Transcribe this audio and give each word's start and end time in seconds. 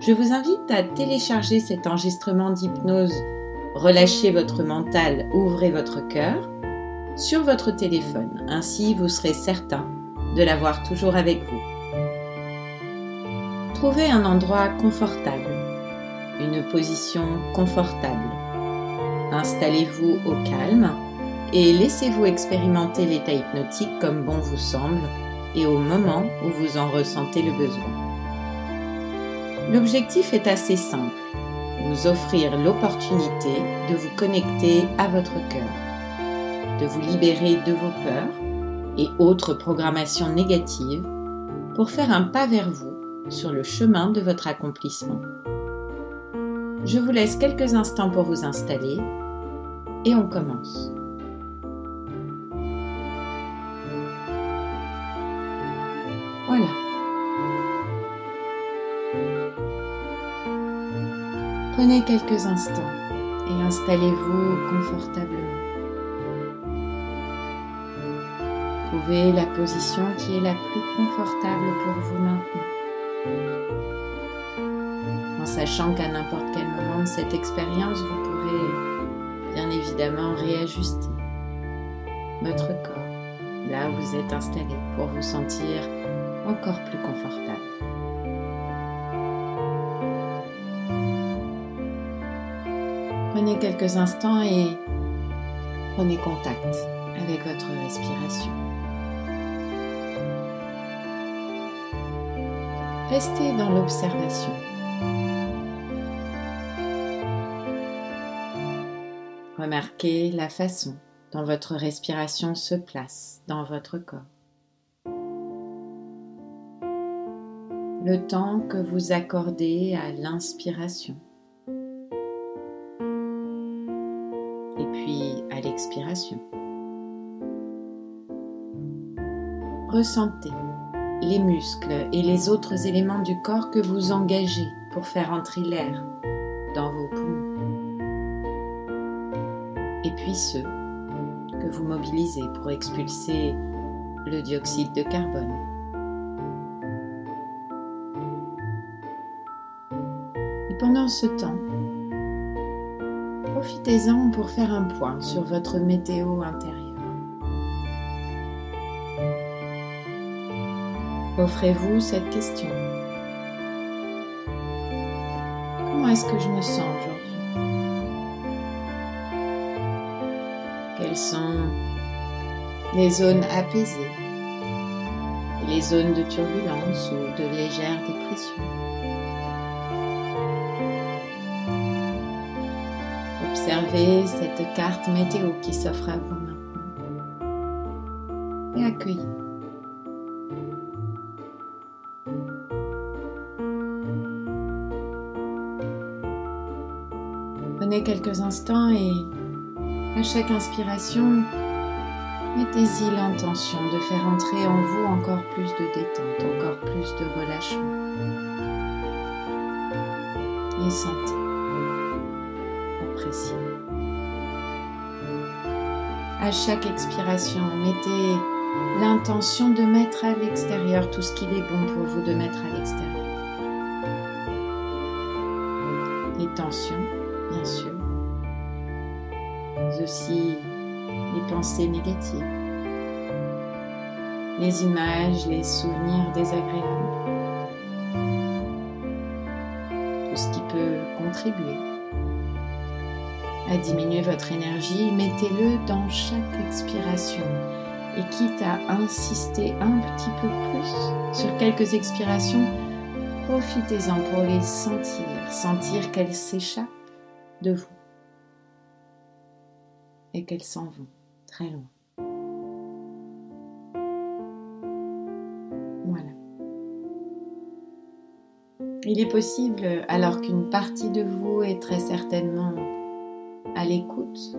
Je 0.00 0.12
vous 0.12 0.32
invite 0.32 0.70
à 0.70 0.82
télécharger 0.82 1.60
cet 1.60 1.86
enregistrement 1.86 2.50
d'hypnose 2.50 3.22
Relâchez 3.74 4.30
votre 4.30 4.62
mental, 4.62 5.28
ouvrez 5.30 5.70
votre 5.70 6.00
cœur 6.08 6.48
sur 7.16 7.42
votre 7.44 7.70
téléphone. 7.70 8.46
Ainsi, 8.48 8.94
vous 8.94 9.08
serez 9.08 9.34
certain 9.34 9.86
de 10.34 10.42
l'avoir 10.42 10.82
toujours 10.88 11.16
avec 11.16 11.42
vous. 11.44 11.60
Trouvez 13.74 14.10
un 14.10 14.24
endroit 14.24 14.68
confortable, 14.68 15.50
une 16.40 16.66
position 16.70 17.24
confortable. 17.54 18.30
Installez-vous 19.32 20.18
au 20.24 20.34
calme 20.44 20.92
et 21.52 21.74
laissez-vous 21.74 22.24
expérimenter 22.24 23.04
l'état 23.04 23.34
hypnotique 23.34 23.98
comme 24.00 24.24
bon 24.24 24.38
vous 24.38 24.56
semble 24.56 25.06
et 25.54 25.66
au 25.66 25.76
moment 25.76 26.24
où 26.42 26.48
vous 26.48 26.78
en 26.78 26.88
ressentez 26.88 27.42
le 27.42 27.52
besoin. 27.52 28.09
L'objectif 29.72 30.32
est 30.32 30.48
assez 30.48 30.76
simple, 30.76 31.14
vous 31.84 32.08
offrir 32.08 32.58
l'opportunité 32.58 33.62
de 33.88 33.94
vous 33.94 34.08
connecter 34.16 34.82
à 34.98 35.06
votre 35.06 35.34
cœur, 35.48 35.68
de 36.80 36.86
vous 36.86 37.00
libérer 37.00 37.54
de 37.64 37.72
vos 37.72 37.92
peurs 38.02 38.34
et 38.98 39.08
autres 39.20 39.54
programmations 39.54 40.28
négatives 40.28 41.06
pour 41.76 41.90
faire 41.90 42.10
un 42.10 42.22
pas 42.22 42.48
vers 42.48 42.68
vous 42.68 42.96
sur 43.28 43.52
le 43.52 43.62
chemin 43.62 44.10
de 44.10 44.20
votre 44.20 44.48
accomplissement. 44.48 45.20
Je 46.84 46.98
vous 46.98 47.12
laisse 47.12 47.36
quelques 47.36 47.74
instants 47.74 48.10
pour 48.10 48.24
vous 48.24 48.44
installer 48.44 48.98
et 50.04 50.16
on 50.16 50.26
commence. 50.26 50.90
Voilà. 56.48 56.89
Prenez 61.80 62.04
quelques 62.04 62.44
instants 62.44 62.92
et 63.48 63.62
installez-vous 63.62 64.68
confortablement. 64.68 65.60
Trouvez 68.88 69.32
la 69.32 69.46
position 69.46 70.02
qui 70.18 70.36
est 70.36 70.40
la 70.40 70.52
plus 70.52 70.82
confortable 70.98 71.72
pour 71.82 71.94
vous 72.02 72.18
maintenant. 72.18 72.68
En 75.40 75.46
sachant 75.46 75.94
qu'à 75.94 76.08
n'importe 76.08 76.44
quel 76.52 76.66
moment 76.68 77.00
de 77.00 77.06
cette 77.06 77.32
expérience, 77.32 77.98
vous 77.98 78.22
pourrez 78.24 79.54
bien 79.54 79.70
évidemment 79.70 80.34
réajuster 80.34 81.08
votre 82.42 82.68
corps 82.82 83.70
là 83.70 83.88
où 83.88 83.94
vous 83.94 84.16
êtes 84.16 84.34
installé 84.34 84.76
pour 84.96 85.06
vous 85.06 85.22
sentir 85.22 85.88
encore 86.46 86.78
plus 86.90 86.98
confortable. 86.98 87.99
Prenez 93.42 93.58
quelques 93.58 93.96
instants 93.96 94.42
et 94.42 94.76
prenez 95.94 96.18
contact 96.18 96.76
avec 97.22 97.42
votre 97.42 97.70
respiration. 97.82 98.52
Restez 103.08 103.56
dans 103.56 103.70
l'observation. 103.70 104.52
Remarquez 109.56 110.32
la 110.32 110.50
façon 110.50 110.96
dont 111.32 111.44
votre 111.44 111.76
respiration 111.76 112.54
se 112.54 112.74
place 112.74 113.40
dans 113.46 113.64
votre 113.64 113.96
corps. 113.96 114.20
Le 118.04 118.18
temps 118.18 118.60
que 118.68 118.76
vous 118.76 119.12
accordez 119.12 119.94
à 119.94 120.12
l'inspiration. 120.12 121.16
Ressentez 129.88 130.52
les 131.22 131.38
muscles 131.38 132.08
et 132.12 132.22
les 132.22 132.48
autres 132.48 132.86
éléments 132.86 133.22
du 133.22 133.40
corps 133.42 133.70
que 133.70 133.80
vous 133.80 134.12
engagez 134.12 134.68
pour 134.92 135.06
faire 135.06 135.32
entrer 135.32 135.62
l'air 135.62 136.04
dans 136.74 136.92
vos 136.92 137.08
poumons. 137.08 137.50
Et 140.04 140.10
puis 140.12 140.34
ceux 140.34 140.62
que 140.62 141.68
vous 141.70 141.84
mobilisez 141.84 142.42
pour 142.54 142.70
expulser 142.70 143.54
le 144.26 144.42
dioxyde 144.42 144.92
de 144.94 145.02
carbone. 145.02 145.52
Et 150.70 150.74
pendant 150.78 151.08
ce 151.08 151.26
temps, 151.26 151.56
profitez-en 153.60 154.30
pour 154.30 154.48
faire 154.48 154.72
un 154.72 154.84
point 154.84 155.20
sur 155.20 155.44
votre 155.44 155.78
météo 155.78 156.40
intérieure. 156.40 156.94
Offrez-vous 161.36 162.00
cette 162.00 162.30
question. 162.30 162.70
Comment 165.78 166.08
est-ce 166.08 166.24
que 166.24 166.38
je 166.38 166.48
me 166.48 166.62
sens 166.62 166.86
aujourd'hui? 167.00 167.36
Quelles 170.96 171.16
sont 171.18 171.68
les 172.94 173.10
zones 173.10 173.44
apaisées? 173.44 174.10
Les 175.68 175.82
zones 175.82 176.14
de 176.14 176.22
turbulence 176.22 177.12
ou 177.12 177.38
de 177.38 177.46
légère 177.46 178.00
dépression? 178.08 178.89
Observez 183.80 184.26
cette 184.26 184.74
carte 184.74 185.08
météo 185.08 185.52
qui 185.62 185.72
s'offre 185.72 186.10
à 186.10 186.16
vous 186.16 186.34
maintenant 186.34 186.56
et 188.76 188.84
accueillez. 188.84 189.20
Prenez 197.78 198.02
quelques 198.02 198.40
instants 198.40 198.90
et 198.90 199.12
à 200.16 200.22
chaque 200.22 200.50
inspiration, 200.50 201.42
mettez-y 202.56 203.10
l'intention 203.10 203.78
de 203.92 203.98
faire 204.00 204.26
entrer 204.26 204.66
en 204.66 204.82
vous 204.82 205.04
encore 205.06 205.42
plus 205.54 205.70
de 205.78 205.86
détente, 205.94 206.44
encore 206.54 206.80
plus 206.80 207.14
de 207.18 207.24
relâchement. 207.40 207.96
Et 210.86 210.90
sentez, 210.90 211.34
appréciez. 213.10 213.69
À 216.42 216.50
chaque 216.50 216.86
expiration, 216.86 217.60
mettez 217.84 218.34
l'intention 218.98 219.68
de 219.68 219.82
mettre 219.82 220.24
à 220.24 220.32
l'extérieur 220.32 221.10
tout 221.10 221.20
ce 221.20 221.34
qu'il 221.34 221.50
est 221.50 221.60
bon 221.60 221.84
pour 221.92 222.04
vous 222.04 222.22
de 222.22 222.32
mettre 222.32 222.58
à 222.64 222.78
l'extérieur. 222.78 223.26
Les 226.38 226.46
tensions, 226.54 227.04
bien 227.50 227.64
sûr, 227.64 227.92
mais 229.76 230.02
aussi 230.02 230.56
les 231.34 231.54
pensées 231.54 231.88
négatives, 231.88 232.42
les 234.58 234.82
images, 234.82 235.46
les 235.46 235.62
souvenirs 235.62 236.32
désagréables, 236.34 237.10
tout 240.30 240.36
ce 240.36 240.50
qui 240.52 240.60
peut 240.72 240.96
contribuer 241.18 241.89
à 243.70 243.76
diminuer 243.78 244.20
votre 244.20 244.50
énergie, 244.50 245.12
mettez-le 245.12 245.86
dans 245.86 246.08
chaque 246.08 246.66
expiration. 246.66 247.44
Et 248.16 248.22
quitte 248.30 248.60
à 248.60 248.92
insister 248.92 249.72
un 249.80 250.00
petit 250.00 250.30
peu 250.42 250.48
plus 250.48 251.38
sur 251.38 251.56
quelques 251.58 251.94
expirations, 251.94 252.66
profitez-en 253.46 254.16
pour 254.16 254.42
les 254.42 254.60
sentir, 254.62 255.24
sentir 255.48 256.10
qu'elles 256.10 256.34
s'échappent 256.34 256.88
de 257.62 257.74
vous 257.74 257.86
et 260.34 260.44
qu'elles 260.44 260.64
s'en 260.64 260.86
vont 260.86 261.06
très 261.46 261.70
loin. 261.70 261.86
Voilà. 266.04 266.30
Il 269.04 269.20
est 269.20 269.30
possible, 269.30 270.04
alors 270.08 270.40
qu'une 270.40 270.68
partie 270.68 271.10
de 271.10 271.22
vous 271.22 271.62
est 271.62 271.80
très 271.80 272.00
certainement 272.00 272.74
à 273.76 273.84
l'écoute 273.84 274.56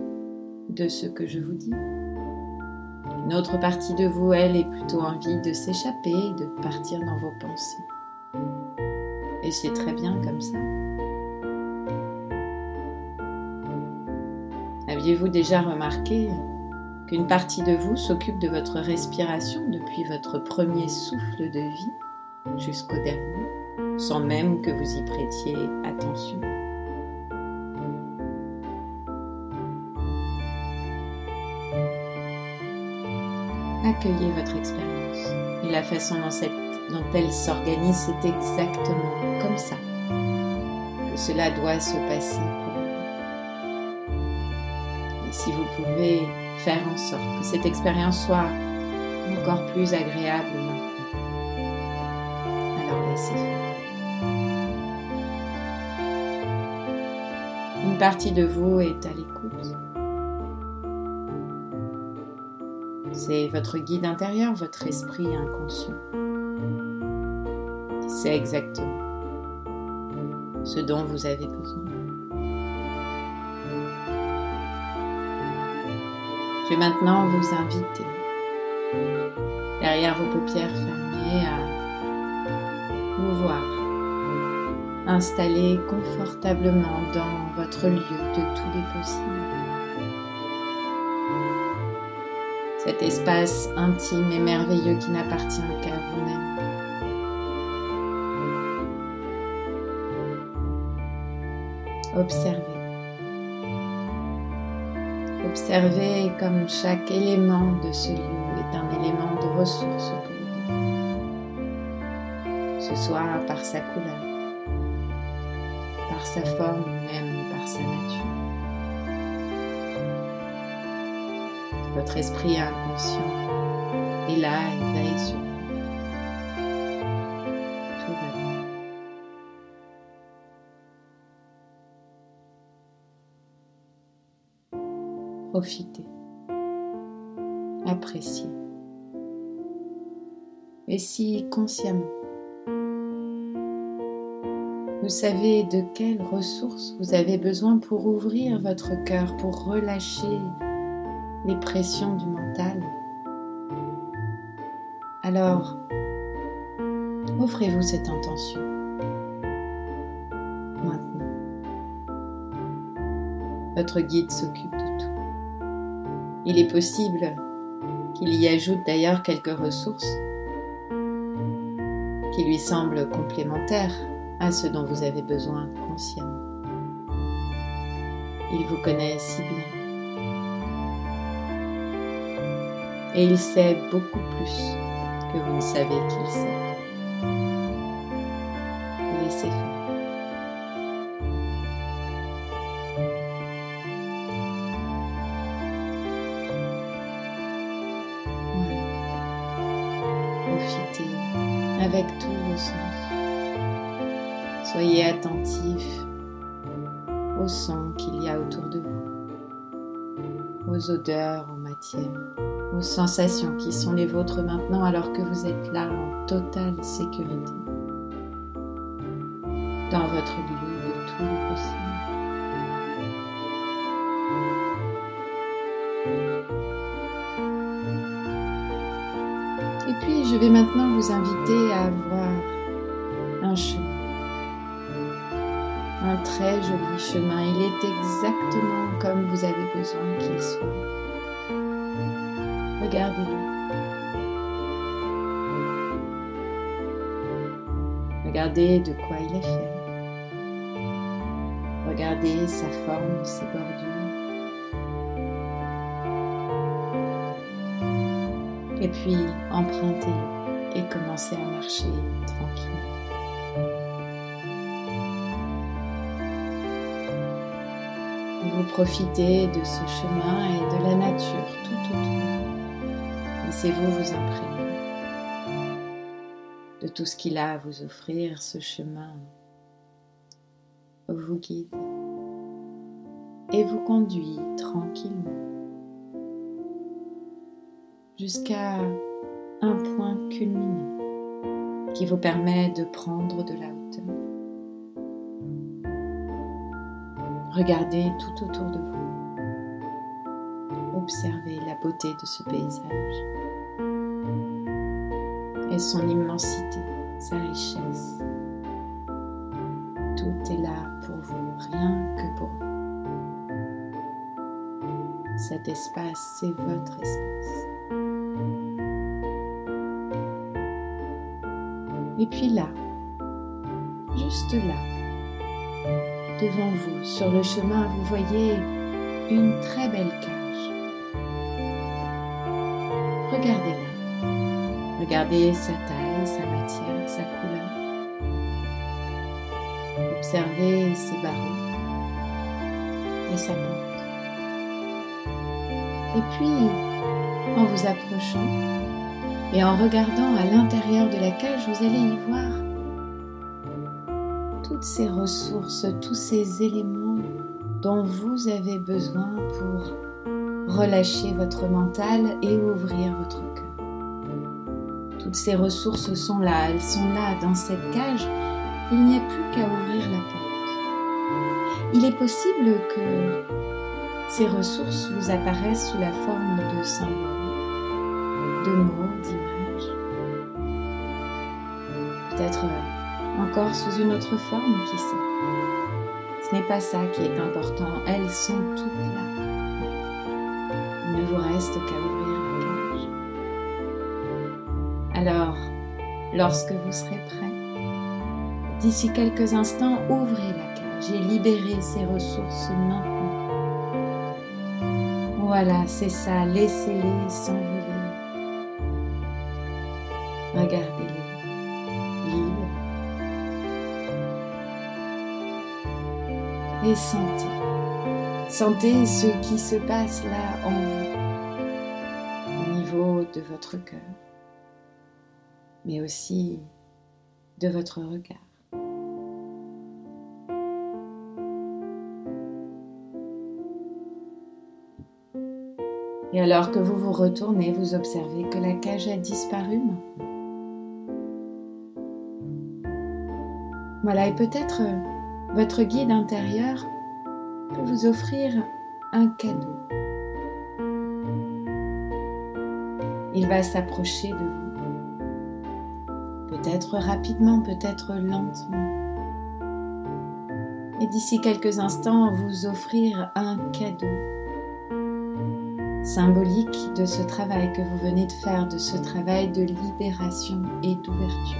de 0.70 0.88
ce 0.88 1.06
que 1.06 1.26
je 1.26 1.40
vous 1.40 1.54
dis, 1.54 1.72
une 3.24 3.34
autre 3.34 3.58
partie 3.58 3.94
de 3.94 4.06
vous, 4.06 4.32
elle, 4.32 4.56
est 4.56 4.68
plutôt 4.68 5.00
envie 5.00 5.40
de 5.40 5.52
s'échapper, 5.52 6.12
de 6.12 6.46
partir 6.60 7.00
dans 7.00 7.18
vos 7.18 7.32
pensées. 7.40 7.82
Et 9.42 9.50
c'est 9.50 9.72
très 9.72 9.92
bien 9.92 10.20
comme 10.22 10.40
ça. 10.40 10.58
Aviez-vous 14.88 15.28
déjà 15.28 15.62
remarqué 15.62 16.28
qu'une 17.06 17.26
partie 17.26 17.62
de 17.62 17.76
vous 17.76 17.96
s'occupe 17.96 18.38
de 18.38 18.48
votre 18.48 18.78
respiration 18.78 19.62
depuis 19.68 20.04
votre 20.04 20.38
premier 20.38 20.88
souffle 20.88 21.50
de 21.50 21.60
vie 21.60 22.58
jusqu'au 22.58 22.96
dernier, 23.02 23.46
sans 23.98 24.20
même 24.20 24.60
que 24.62 24.70
vous 24.70 24.98
y 24.98 25.04
prêtiez 25.04 25.56
attention? 25.84 26.51
Accueillez 34.02 34.32
votre 34.32 34.56
expérience 34.56 35.28
et 35.62 35.70
la 35.70 35.84
façon 35.84 36.16
dont, 36.16 37.04
elle 37.14 37.32
s'organise, 37.32 37.94
c'est 37.94 38.28
exactement 38.28 39.12
comme 39.40 39.56
ça 39.56 39.76
que 39.76 41.16
cela 41.16 41.52
doit 41.52 41.78
se 41.78 41.94
passer. 42.08 42.40
Et 45.28 45.32
si 45.32 45.52
vous 45.52 45.64
pouvez 45.76 46.22
faire 46.64 46.80
en 46.92 46.96
sorte 46.96 47.22
que 47.38 47.44
cette 47.44 47.64
expérience 47.64 48.26
soit 48.26 48.48
encore 49.38 49.64
plus 49.66 49.94
agréable 49.94 50.48
maintenant, 50.52 50.90
alors 52.80 53.08
laissez 53.08 53.34
faire. 53.34 53.62
Une 57.84 57.98
partie 57.98 58.32
de 58.32 58.46
vous 58.46 58.80
est 58.80 59.06
à 59.06 59.10
l'écoute. 59.10 59.76
Votre 63.32 63.78
guide 63.78 64.04
intérieur, 64.04 64.52
votre 64.52 64.86
esprit 64.86 65.26
inconscient. 65.34 65.94
C'est 68.06 68.36
exactement 68.36 69.00
ce 70.64 70.80
dont 70.80 71.04
vous 71.04 71.24
avez 71.24 71.46
besoin. 71.46 71.82
Je 76.64 76.68
vais 76.68 76.76
maintenant 76.76 77.26
vous 77.26 77.54
inviter, 77.54 78.04
derrière 79.80 80.14
vos 80.18 80.38
paupières 80.38 80.70
fermées, 80.70 81.46
à 81.46 81.58
vous 83.18 83.34
voir 83.42 83.62
installé 85.06 85.80
confortablement 85.88 87.00
dans 87.14 87.54
votre 87.56 87.86
lieu 87.86 87.96
de 87.96 88.42
tous 88.54 88.70
les 88.74 89.00
possibles. 89.00 89.61
Cet 92.84 93.00
espace 93.00 93.68
intime 93.76 94.32
et 94.32 94.40
merveilleux 94.40 94.98
qui 94.98 95.10
n'appartient 95.10 95.62
qu'à 95.82 95.90
vous-même. 96.10 96.58
Observez. 102.16 102.62
Observez 105.46 106.32
comme 106.40 106.68
chaque 106.68 107.10
élément 107.10 107.72
de 107.84 107.92
ce 107.92 108.10
lieu 108.10 108.18
est 108.18 108.76
un 108.76 108.90
élément 109.00 109.34
de 109.40 109.46
ressource 109.58 110.10
pour 110.10 110.32
vous. 110.66 110.82
Ce 112.80 112.96
soit 112.96 113.38
par 113.46 113.64
sa 113.64 113.80
couleur, 113.80 114.20
par 116.10 116.26
sa 116.26 116.42
forme 116.56 116.82
ou 116.82 117.12
même 117.12 117.44
par 117.50 117.68
sa 117.68 117.80
nature. 117.80 118.41
Votre 121.94 122.16
esprit 122.16 122.56
inconscient 122.58 123.20
est 124.26 124.36
là 124.40 124.60
et 124.72 124.78
veille 124.94 125.18
sur. 125.18 125.36
Tout 127.98 128.12
va 128.12 128.30
bien. 128.32 128.64
Profitez. 135.50 136.06
Appréciez. 137.84 138.48
Et 140.88 140.98
si 140.98 141.46
consciemment, 141.50 142.08
vous 145.02 145.10
savez 145.10 145.64
de 145.64 145.82
quelles 145.94 146.22
ressources 146.22 146.96
vous 146.98 147.12
avez 147.12 147.36
besoin 147.36 147.76
pour 147.76 148.06
ouvrir 148.06 148.60
votre 148.62 149.04
cœur, 149.04 149.36
pour 149.36 149.66
relâcher 149.66 150.38
les 151.44 151.56
pressions 151.56 152.14
du 152.16 152.26
mental. 152.26 152.80
Alors, 155.22 155.76
offrez-vous 157.40 157.82
cette 157.82 158.08
intention. 158.08 158.60
Maintenant, 160.84 161.26
votre 163.76 164.00
guide 164.00 164.30
s'occupe 164.30 164.72
de 164.72 164.98
tout. 164.98 165.62
Il 166.44 166.58
est 166.58 166.70
possible 166.70 167.34
qu'il 168.14 168.34
y 168.34 168.48
ajoute 168.48 168.80
d'ailleurs 168.86 169.22
quelques 169.22 169.56
ressources 169.56 170.16
qui 172.34 172.44
lui 172.44 172.58
semblent 172.58 173.08
complémentaires 173.10 173.94
à 174.40 174.50
ce 174.50 174.66
dont 174.66 174.84
vous 174.84 175.02
avez 175.02 175.22
besoin 175.22 175.68
consciemment. 175.88 176.40
Il 178.52 178.66
vous 178.66 178.82
connaît 178.82 179.18
si 179.18 179.42
bien 179.42 179.81
et 183.14 183.24
il 183.24 183.38
sait 183.38 183.76
beaucoup 183.90 184.20
plus 184.36 184.76
que 185.32 185.38
vous 185.38 185.56
ne 185.56 185.60
savez 185.60 185.88
qu'il 185.88 186.26
sait. 186.30 186.48
Laissez 189.22 189.48
faire. 189.48 189.72
Profitez 200.46 201.14
avec 201.82 202.06
tous 202.18 202.36
vos 202.48 202.56
sens. 202.56 202.94
Soyez 204.72 205.04
attentif 205.04 205.86
aux 207.38 207.48
sons 207.48 207.92
qu'il 207.98 208.22
y 208.22 208.28
a 208.28 208.38
autour 208.38 208.64
de 208.70 208.78
vous, 208.78 210.72
aux 210.72 210.90
odeurs 210.90 211.46
en 211.50 211.56
matière 211.56 212.08
aux 212.76 212.80
sensations 212.80 213.56
qui 213.56 213.72
sont 213.72 213.92
les 213.92 214.06
vôtres 214.06 214.42
maintenant 214.42 214.84
alors 214.84 215.12
que 215.12 215.22
vous 215.22 215.46
êtes 215.46 215.72
là 215.72 215.88
en 215.90 216.26
totale 216.26 216.74
sécurité 216.82 217.52
dans 219.90 220.06
votre 220.08 220.36
lieu 220.48 220.72
de 220.86 220.92
tout 221.06 221.22
le 221.22 221.48
possible. 221.50 221.92
Et 229.88 229.94
puis 230.00 230.24
je 230.24 230.36
vais 230.36 230.48
maintenant 230.48 230.94
vous 230.94 231.12
inviter 231.12 231.72
à 231.74 231.90
voir 232.08 232.32
un 233.42 233.54
chemin. 233.54 233.82
Un 236.04 236.16
très 236.24 236.62
joli 236.62 236.98
chemin. 236.98 237.42
Il 237.42 237.62
est 237.62 237.84
exactement 237.84 238.98
comme 239.00 239.26
vous 239.26 239.44
avez 239.44 239.66
besoin 239.74 240.00
qu'il 240.18 240.40
soit. 240.40 241.01
Regardez-le. 242.92 243.38
Regardez 248.26 248.80
de 248.80 248.92
quoi 248.92 249.16
il 249.18 249.36
est 249.36 249.40
fait. 249.40 249.72
Regardez 251.88 252.46
sa 252.46 252.68
forme, 252.84 253.24
ses 253.24 253.46
bordures. 253.46 253.88
Et 258.82 258.88
puis 258.88 259.16
empruntez-le 259.50 260.78
et 260.78 260.84
commencez 260.90 261.36
à 261.36 261.50
marcher 261.50 261.94
tranquillement. 262.26 262.92
Vous 268.54 268.64
profitez 268.64 269.46
de 269.46 269.64
ce 269.64 269.80
chemin 269.86 270.44
et 270.50 270.76
de 270.76 270.82
la 270.84 270.94
nature 270.94 271.48
tout 271.64 271.94
autour. 271.94 272.41
Laissez-vous 273.52 273.90
vous 273.90 274.14
imprégner 274.14 274.72
de 276.80 276.88
tout 276.88 277.04
ce 277.04 277.16
qu'il 277.16 277.36
a 277.36 277.52
à 277.52 277.58
vous 277.58 277.82
offrir, 277.82 278.40
ce 278.40 278.58
chemin 278.60 279.12
vous 281.06 281.36
guide 281.36 281.68
et 283.52 283.62
vous 283.64 283.80
conduit 283.80 284.38
tranquillement 284.56 285.36
jusqu'à 288.18 288.78
un 289.60 289.76
point 289.96 290.16
culminant 290.30 291.92
qui 291.92 292.06
vous 292.06 292.16
permet 292.16 292.70
de 292.70 292.84
prendre 292.84 293.44
de 293.44 293.52
la 293.52 293.68
hauteur. 293.68 294.04
Regardez 297.54 298.10
tout 298.18 298.46
autour 298.46 298.70
de 298.70 298.78
vous. 298.78 298.92
Observez 300.96 301.56
la 301.66 301.74
beauté 301.82 302.08
de 302.08 302.26
ce 302.26 302.42
paysage 302.44 303.41
et 305.72 305.78
son 305.78 306.06
immensité, 306.06 306.80
sa 307.18 307.36
richesse. 307.36 308.18
Tout 310.16 310.52
est 310.52 310.60
là 310.60 310.86
pour 311.06 311.16
vous, 311.16 311.52
rien 311.70 312.14
que 312.16 312.38
pour 312.38 312.48
vous. 312.48 312.72
Cet 315.38 315.66
espace, 315.66 316.36
c'est 316.38 316.52
votre 316.52 317.00
espace. 317.00 317.66
Et 322.18 322.26
puis 322.26 322.50
là, 322.50 322.68
juste 324.14 324.52
là, 324.52 324.76
devant 326.38 326.70
vous, 326.70 327.02
sur 327.02 327.32
le 327.32 327.42
chemin, 327.42 327.86
vous 327.86 328.04
voyez 328.04 328.56
une 329.30 329.58
très 329.62 329.88
belle 329.88 330.12
cage. 330.20 330.70
Regardez-la. 333.32 333.91
Regardez 335.02 335.52
sa 335.52 335.72
taille, 335.72 336.24
sa 336.24 336.46
matière, 336.46 337.08
sa 337.08 337.22
couleur. 337.24 337.68
Observez 340.16 340.94
ses 340.94 341.20
barreaux 341.20 341.58
et 343.32 343.36
sa 343.36 343.52
porte. 343.52 343.92
Et 346.16 346.22
puis, 346.30 346.68
en 347.56 347.64
vous 347.64 347.84
approchant 347.84 348.46
et 349.52 349.64
en 349.64 349.76
regardant 349.76 350.36
à 350.36 350.44
l'intérieur 350.44 351.10
de 351.10 351.16
la 351.16 351.32
cage, 351.32 351.68
vous 351.68 351.84
allez 351.84 351.98
y 351.98 352.18
voir 352.28 352.52
toutes 354.62 354.84
ces 354.84 355.08
ressources, 355.08 355.84
tous 356.00 356.14
ces 356.14 356.62
éléments 356.62 357.18
dont 357.80 358.04
vous 358.04 358.46
avez 358.46 358.78
besoin 358.78 359.34
pour 359.58 360.76
relâcher 360.76 361.32
votre 361.32 361.66
mental 361.66 362.36
et 362.40 362.56
ouvrir 362.56 363.16
votre 363.18 363.40
cœur. 363.54 363.71
Ces 365.32 365.54
ressources 365.54 366.12
sont 366.12 366.40
là, 366.40 366.68
elles 366.68 366.82
sont 366.82 367.08
là 367.14 367.34
dans 367.40 367.54
cette 367.54 367.90
cage. 367.90 368.28
Il 368.92 369.02
n'y 369.06 369.16
a 369.16 369.20
plus 369.20 369.50
qu'à 369.54 369.66
ouvrir 369.66 370.10
la 370.10 370.18
porte. 370.18 370.42
Il 371.94 372.04
est 372.04 372.18
possible 372.18 372.78
que 372.94 373.42
ces 374.28 374.46
ressources 374.46 375.10
vous 375.10 375.30
apparaissent 375.30 375.90
sous 375.90 375.98
la 375.98 376.12
forme 376.12 376.58
de 376.76 376.82
symboles, 376.84 378.62
de 378.66 378.70
mots, 378.72 379.22
d'images. 379.22 379.90
Peut-être 382.30 382.64
encore 383.40 383.74
sous 383.74 384.02
une 384.02 384.12
autre 384.12 384.36
forme, 384.36 384.84
qui 384.90 384.98
sait. 384.98 385.16
Ce 386.50 386.54
n'est 386.54 386.68
pas 386.68 386.80
ça 386.80 386.98
qui 387.14 387.22
est 387.22 387.38
important, 387.38 387.88
elles 388.06 388.30
sont 388.30 388.60
toutes 388.76 388.86
là. 388.86 389.22
Il 391.08 391.16
ne 391.16 391.24
vous 391.24 391.36
reste 391.36 391.72
qu'à 391.72 391.98
ouvrir. 391.98 392.31
Alors, 395.24 395.56
lorsque 396.34 396.72
vous 396.72 396.90
serez 396.90 397.20
prêt, 397.28 397.52
d'ici 398.80 399.08
quelques 399.12 399.54
instants, 399.54 399.98
ouvrez 400.10 400.48
la 400.48 400.74
cage 400.74 401.12
et 401.14 401.18
libérez 401.20 401.80
ces 401.80 402.04
ressources 402.06 402.70
maintenant. 402.70 404.34
Voilà, 405.38 405.86
c'est 405.86 406.08
ça, 406.08 406.44
laissez-les 406.46 407.28
s'envoler. 407.28 407.60
Regardez-les, 410.54 411.22
libres 412.26 412.66
et 416.84 416.96
sentez. 416.96 418.48
Sentez 418.48 419.06
ce 419.06 419.28
qui 419.40 419.56
se 419.56 419.76
passe 419.76 420.24
là 420.24 420.66
en 420.66 420.70
vous, 420.70 421.14
au 422.60 422.74
niveau 422.74 423.24
de 423.32 423.40
votre 423.40 423.76
cœur, 423.84 424.00
mais 425.84 426.00
aussi 426.00 426.60
de 427.60 427.68
votre 427.68 428.00
regard. 428.00 428.38
Et 436.34 436.40
alors 436.40 436.70
que 436.70 436.78
vous 436.78 436.96
vous 436.96 437.12
retournez, 437.12 437.72
vous 437.72 437.94
observez 437.94 438.48
que 438.48 438.58
la 438.58 438.72
cage 438.74 439.06
a 439.06 439.18
disparu 439.18 439.78
maintenant. 439.78 440.32
Voilà, 444.02 444.28
et 444.28 444.34
peut-être 444.34 444.82
votre 445.54 445.82
guide 445.82 446.10
intérieur 446.10 446.86
peut 447.74 447.82
vous 447.82 448.06
offrir 448.06 448.50
un 449.12 449.28
cadeau. 449.28 449.76
Il 453.34 453.46
va 453.46 453.62
s'approcher 453.62 454.30
de 454.30 454.36
vous. 454.36 454.61
Peut-être 456.62 456.96
rapidement, 456.98 457.60
peut-être 457.60 458.14
lentement. 458.14 458.92
Et 461.00 461.06
d'ici 461.08 461.40
quelques 461.40 461.80
instants, 461.80 462.30
vous 462.30 462.66
offrir 462.66 463.32
un 463.34 463.56
cadeau 463.72 464.06
symbolique 466.04 466.94
de 466.96 467.04
ce 467.04 467.22
travail 467.22 467.72
que 467.72 467.82
vous 467.82 467.98
venez 467.98 468.26
de 468.26 468.32
faire, 468.32 468.68
de 468.68 468.78
ce 468.78 468.96
travail 468.96 469.50
de 469.50 469.62
libération 469.62 470.62
et 470.84 470.94
d'ouverture. 470.94 471.58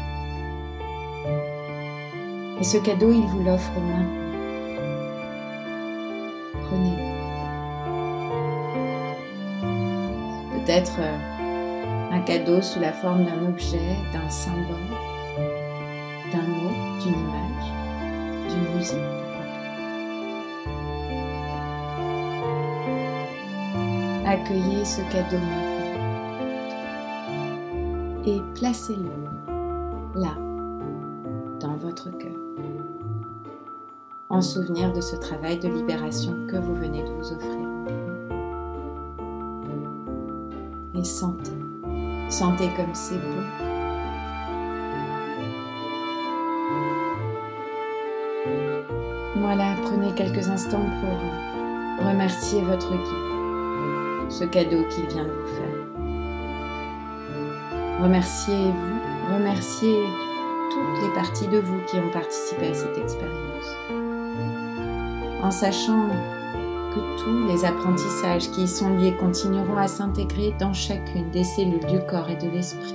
Et 2.61 2.65
ce 2.65 2.79
cadeau, 2.79 3.11
il 3.11 3.27
vous 3.27 3.43
l'offre 3.43 3.73
maintenant. 3.81 4.07
Prenez-le. 6.69 7.13
Peut-être 10.59 11.01
un 12.13 12.21
cadeau 12.21 12.61
sous 12.61 12.79
la 12.79 12.93
forme 12.93 13.25
d'un 13.25 13.49
objet, 13.49 13.97
d'un 14.13 14.29
symbole, 14.29 14.77
d'un 16.31 16.47
mot, 16.47 16.71
d'une 17.01 17.19
image, 17.19 17.73
d'une 18.49 18.77
musique. 18.77 18.99
Accueillez 24.27 24.85
ce 24.85 25.01
cadeau 25.11 25.39
maintenant 25.39 25.83
et 28.25 28.41
placez-le 28.55 30.21
là, 30.21 30.35
dans 31.61 31.77
votre 31.77 32.11
cœur 32.19 32.33
en 34.29 34.41
souvenir 34.41 34.93
de 34.93 35.01
ce 35.01 35.17
travail 35.17 35.59
de 35.59 35.69
libération 35.69 36.47
que 36.47 36.57
vous 36.57 36.75
venez 36.75 37.03
de 37.03 37.11
vous 37.11 37.33
offrir. 37.33 37.69
Et 40.95 41.05
sentez, 41.05 41.62
sentez 42.33 42.69
comme 42.77 42.95
c'est 42.95 43.19
beau. 43.19 43.43
Voilà, 49.37 49.75
prenez 49.83 50.13
quelques 50.15 50.49
instants 50.49 50.87
pour 51.01 52.07
remercier 52.09 52.63
votre 52.63 52.91
guide, 52.91 54.31
ce 54.31 54.45
cadeau 54.45 54.85
qu'il 54.89 55.07
vient 55.09 55.25
de 55.25 55.31
vous 55.31 55.47
faire. 55.57 55.77
Remerciez-vous, 58.03 59.35
remerciez 59.35 60.03
toutes 60.71 61.03
les 61.03 61.15
parties 61.15 61.49
de 61.49 61.59
vous 61.59 61.81
qui 61.87 61.97
ont 61.99 62.11
participé 62.13 62.69
à 62.69 62.75
cette 62.75 62.99
expérience 62.99 63.43
en 65.43 65.51
sachant 65.51 66.09
que 66.95 67.23
tous 67.23 67.47
les 67.49 67.65
apprentissages 67.65 68.51
qui 68.51 68.65
y 68.65 68.69
sont 68.69 68.97
liés 68.97 69.15
continueront 69.19 69.77
à 69.77 69.89
s'intégrer 69.89 70.55
dans 70.59 70.73
chacune 70.73 71.31
des 71.31 71.45
cellules 71.45 71.87
du 71.87 72.01
corps 72.07 72.29
et 72.29 72.37
de 72.37 72.49
l'esprit. 72.51 72.95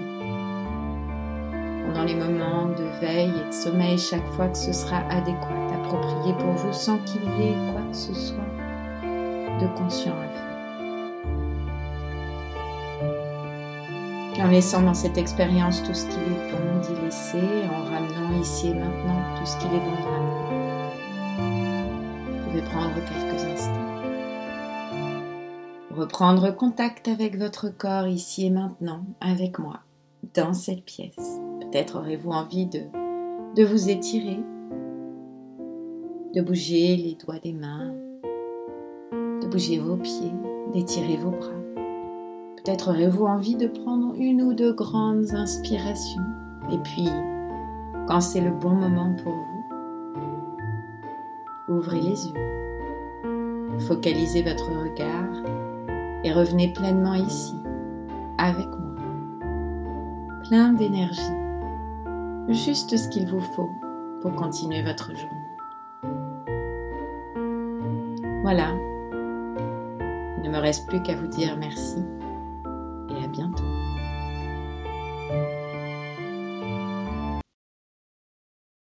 Pendant 1.85 2.03
les 2.03 2.15
moments 2.15 2.67
de 2.67 2.83
veille 3.01 3.31
et 3.31 3.47
de 3.47 3.53
sommeil, 3.53 3.97
chaque 3.97 4.27
fois 4.33 4.47
que 4.47 4.57
ce 4.57 4.73
sera 4.73 4.97
adéquat, 5.09 5.47
approprié 5.73 6.33
pour 6.33 6.51
vous, 6.51 6.73
sans 6.73 6.97
qu'il 6.99 7.23
y 7.23 7.47
ait 7.47 7.55
quoi 7.71 7.81
que 7.89 7.97
ce 7.97 8.13
soit 8.13 8.37
de 9.59 9.67
conscient 9.77 10.13
à 10.13 10.27
faire. 10.27 10.43
En 14.45 14.49
laissant 14.49 14.83
dans 14.83 14.93
cette 14.93 15.17
expérience 15.17 15.81
tout 15.81 15.95
ce 15.95 16.05
qu'il 16.05 16.21
est 16.21 16.51
bon 16.51 16.79
d'y 16.81 17.01
laisser, 17.01 17.41
en 17.73 17.83
ramenant 17.91 18.39
ici 18.39 18.67
et 18.69 18.73
maintenant 18.75 19.19
tout 19.35 19.45
ce 19.45 19.57
qu'il 19.57 19.73
est 19.73 19.79
bon 19.79 19.91
de 19.91 20.05
ramener 20.05 20.37
prendre 22.61 22.95
quelques 22.95 23.43
instants. 23.43 23.87
Reprendre 25.97 26.55
contact 26.55 27.07
avec 27.07 27.39
votre 27.39 27.75
corps 27.75 28.05
ici 28.05 28.45
et 28.45 28.49
maintenant, 28.51 29.03
avec 29.19 29.57
moi, 29.57 29.79
dans 30.35 30.53
cette 30.53 30.85
pièce. 30.85 31.39
Peut-être 31.59 31.97
aurez-vous 31.97 32.29
envie 32.29 32.67
de, 32.67 33.63
vous 33.63 33.89
étirer, 33.89 34.39
de 36.35 36.41
bouger 36.41 36.95
les 36.97 37.15
doigts 37.15 37.39
des 37.39 37.53
mains, 37.53 37.95
de 39.41 39.47
bouger 39.47 39.79
vos 39.79 39.97
pieds, 39.97 40.31
d'étirer 40.71 41.17
vos 41.17 41.31
bras. 41.31 41.49
Peut-être 42.57 42.91
aurez-vous 42.91 43.25
envie 43.25 43.55
de 43.55 43.65
prendre 43.65 44.13
une 44.19 44.43
ou 44.43 44.53
deux 44.53 44.73
grandes 44.73 45.33
inspirations. 45.33 46.21
Et 46.71 46.77
puis, 46.77 47.09
quand 48.07 48.21
c'est 48.21 48.41
le 48.41 48.51
bon 48.51 48.75
moment 48.75 49.15
pour 49.23 49.33
vous, 49.33 49.63
ouvrez 51.73 52.01
les 52.01 52.27
yeux 52.27 53.79
Focalisez 53.79 54.43
votre 54.43 54.69
regard 54.69 55.66
et 56.27 56.34
revenez 56.34 56.74
pleinement 56.74 57.13
ici, 57.13 57.55
avec 58.38 58.67
moi. 58.67 58.96
Plein 60.50 60.74
d'énergie, 60.74 61.22
juste 62.50 62.98
ce 62.98 63.07
qu'il 63.07 63.29
vous 63.29 63.39
faut 63.39 63.69
pour 64.22 64.36
continuer 64.36 64.84
votre 64.84 65.15
journée. 65.15 65.38
Voilà, 68.41 68.74
il 70.38 70.43
ne 70.43 70.50
me 70.50 70.57
reste 70.57 70.86
plus 70.89 71.01
qu'à 71.01 71.15
vous 71.15 71.27
dire 71.27 71.55
merci. 71.57 72.03